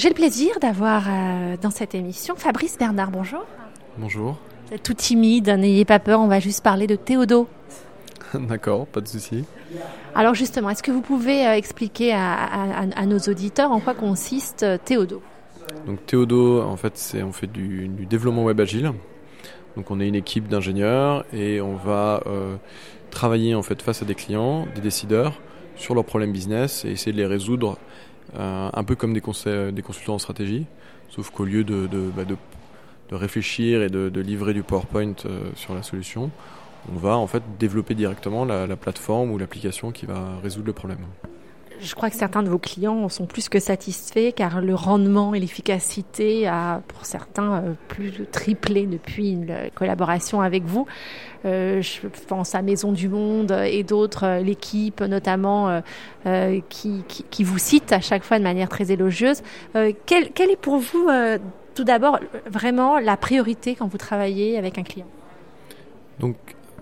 J'ai 0.00 0.08
le 0.08 0.14
plaisir 0.14 0.58
d'avoir 0.62 1.04
euh, 1.10 1.58
dans 1.60 1.68
cette 1.68 1.94
émission 1.94 2.34
Fabrice 2.34 2.78
Bernard. 2.78 3.10
Bonjour. 3.10 3.44
Bonjour. 3.98 4.38
Vous 4.66 4.74
êtes 4.74 4.82
tout 4.82 4.94
timide, 4.94 5.50
n'ayez 5.50 5.84
pas 5.84 5.98
peur, 5.98 6.20
on 6.20 6.26
va 6.26 6.40
juste 6.40 6.64
parler 6.64 6.86
de 6.86 6.96
Théodo. 6.96 7.46
D'accord, 8.34 8.86
pas 8.86 9.02
de 9.02 9.08
souci. 9.08 9.44
Alors 10.14 10.32
justement, 10.32 10.70
est-ce 10.70 10.82
que 10.82 10.90
vous 10.90 11.02
pouvez 11.02 11.46
euh, 11.46 11.52
expliquer 11.52 12.14
à, 12.14 13.04
nos 13.04 13.18
auditeurs 13.18 13.72
en 13.72 13.80
quoi 13.80 13.92
consiste 13.92 14.62
euh, 14.62 14.78
Théodo? 14.82 15.20
Donc 15.86 16.06
Théodo, 16.06 16.62
en 16.62 16.78
fait, 16.78 16.96
c'est 16.96 17.22
on 17.22 17.32
fait 17.32 17.46
du, 17.46 17.86
développement 18.08 18.44
web 18.44 18.58
agile. 18.58 18.92
Donc 19.76 19.90
on 19.90 20.00
est 20.00 20.08
une 20.08 20.14
équipe 20.14 20.48
d'ingénieurs 20.48 21.26
et 21.34 21.60
on 21.60 21.76
va 21.76 22.22
travailler 23.10 23.54
en 23.54 23.62
fait 23.62 23.82
face 23.82 24.00
à 24.00 24.06
des 24.06 24.14
clients, 24.14 24.66
des 24.74 24.80
décideurs 24.80 25.38
sur 25.80 25.94
leurs 25.94 26.04
problèmes 26.04 26.32
business 26.32 26.84
et 26.84 26.90
essayer 26.90 27.12
de 27.12 27.16
les 27.16 27.26
résoudre 27.26 27.72
euh, 27.72 27.76
un 28.36 28.84
peu 28.84 28.94
comme 28.94 29.12
des, 29.12 29.20
conseils, 29.20 29.72
des 29.72 29.82
consultants 29.82 30.14
en 30.14 30.18
stratégie, 30.18 30.66
sauf 31.08 31.30
qu'au 31.30 31.44
lieu 31.44 31.64
de, 31.64 31.88
bah, 32.16 32.22
réfléchir 33.10 33.82
et 33.82 33.88
de, 33.88 34.20
livrer 34.20 34.54
du 34.54 34.62
PowerPoint 34.62 35.14
euh, 35.26 35.50
sur 35.54 35.74
la 35.74 35.82
solution, 35.82 36.30
on 36.92 36.98
va 36.98 37.16
en 37.16 37.26
fait 37.26 37.42
développer 37.58 37.94
directement 37.94 38.44
la 38.44 38.76
plateforme 38.76 39.30
ou 39.32 39.38
l'application 39.38 39.92
qui 39.92 40.06
va 40.06 40.38
résoudre 40.42 40.66
le 40.66 40.72
problème 40.72 41.04
je 41.82 41.94
crois 41.94 42.10
que 42.10 42.16
certains 42.16 42.42
de 42.42 42.48
vos 42.48 42.58
clients 42.58 43.08
sont 43.08 43.26
plus 43.26 43.48
que 43.48 43.58
satisfaits 43.58 44.32
car 44.34 44.60
le 44.60 44.74
rendement 44.74 45.34
et 45.34 45.40
l'efficacité 45.40 46.46
a 46.46 46.82
pour 46.88 47.06
certains 47.06 47.54
euh, 47.54 47.72
plus 47.88 48.26
triplé 48.30 48.86
depuis 48.86 49.30
une 49.30 49.54
collaboration 49.74 50.40
avec 50.40 50.64
vous. 50.64 50.86
Euh, 51.44 51.80
je 51.80 52.06
pense 52.28 52.54
à 52.54 52.62
Maison 52.62 52.92
du 52.92 53.08
Monde 53.08 53.52
et 53.66 53.82
d'autres, 53.82 54.24
euh, 54.24 54.40
l'équipe 54.40 55.00
notamment 55.00 55.80
qui, 56.68 57.02
qui, 57.30 57.44
vous 57.44 57.58
cite 57.58 57.92
à 57.92 58.00
chaque 58.00 58.24
fois 58.24 58.38
de 58.38 58.44
manière 58.44 58.68
très 58.68 58.92
élogieuse. 58.92 59.42
quelle, 59.72 60.30
quelle, 60.34 60.50
est 60.50 60.60
pour 60.60 60.78
vous 60.78 61.08
tout 61.74 61.84
d'abord 61.84 62.18
vraiment 62.46 62.98
la 62.98 63.16
priorité 63.16 63.74
quand 63.74 63.86
vous 63.86 63.98
travaillez 63.98 64.58
avec 64.58 64.76
un 64.78 64.82
client? 64.82 65.06
Donc 66.18 66.36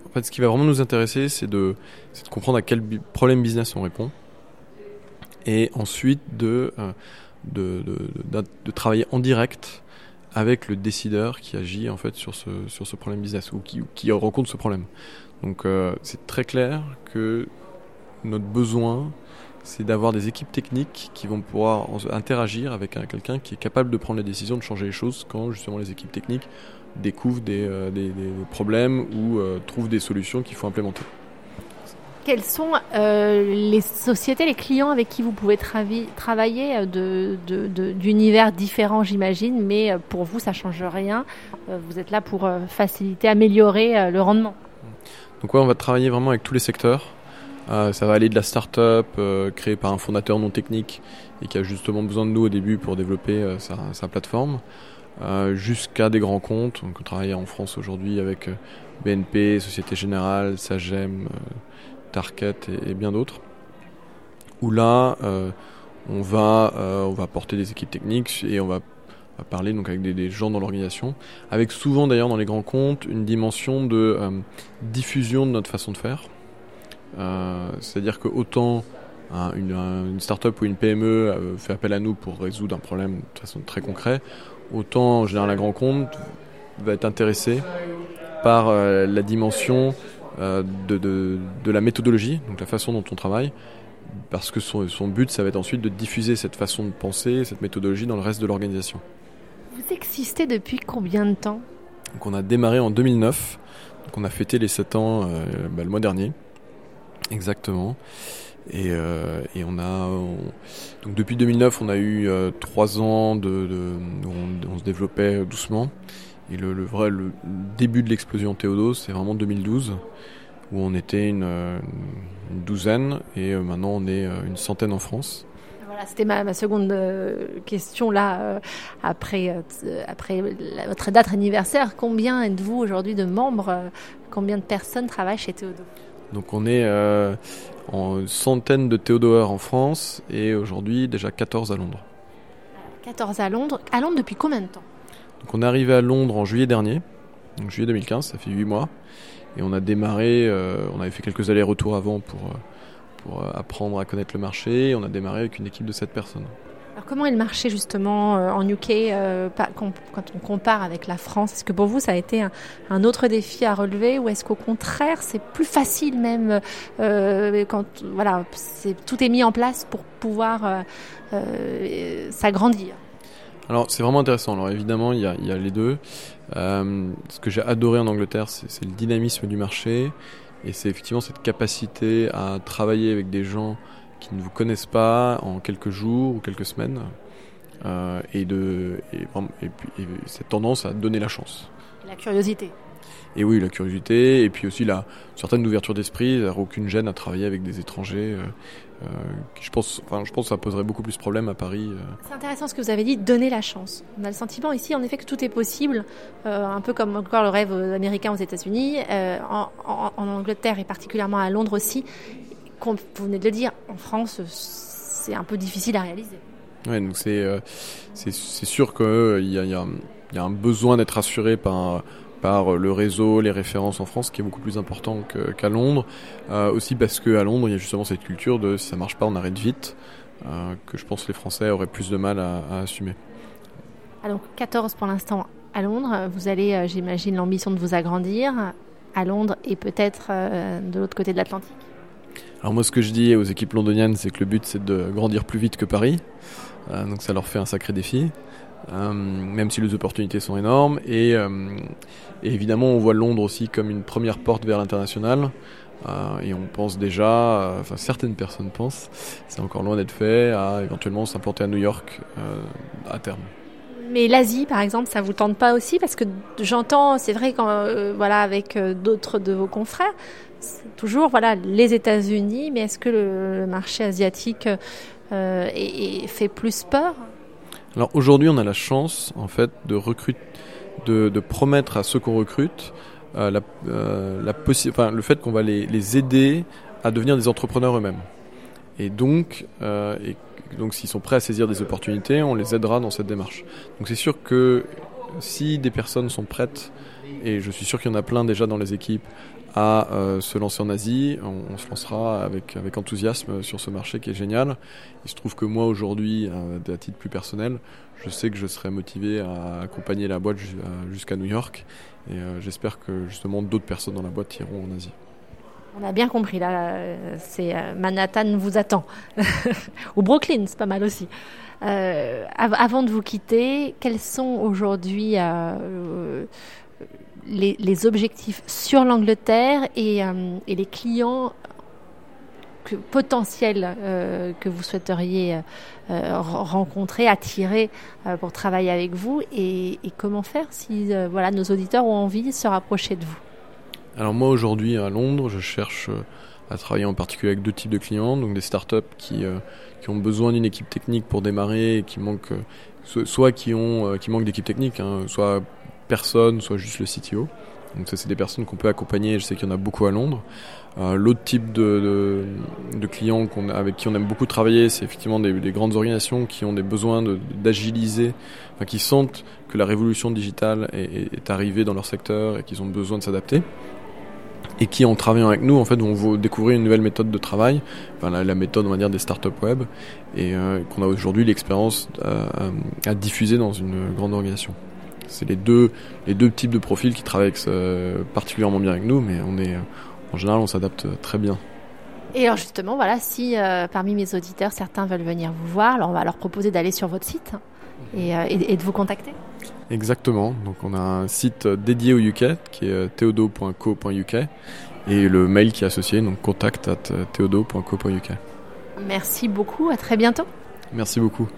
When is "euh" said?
6.42-6.70, 15.64-15.94, 27.66-27.90, 32.94-33.42, 36.76-37.36, 39.92-39.98, 65.22-65.50, 66.76-67.04, 74.18-74.30, 90.38-90.62, 105.24-105.44, 108.90-109.42, 112.28-112.50, 123.52-123.62, 124.26-124.42, 126.92-127.46, 150.46-150.86, 152.40-152.54, 153.42-153.50, 176.56-177.10, 187.84-188.20, 198.34-198.42, 199.04-199.06, 201.88-202.00, 226.50-226.72, 246.16-246.77, 248.92-249.12, 251.34-251.48, 275.32-275.68, 283.36-283.60, 283.86-284.42, 300.10-300.40, 312.34-312.60, 316.96-317.94, 330.24-330.58, 333.98-334.52, 336.10-336.40, 360.98-361.14, 380.54-380.80, 393.56-393.88, 398.36-398.46, 402.92-403.08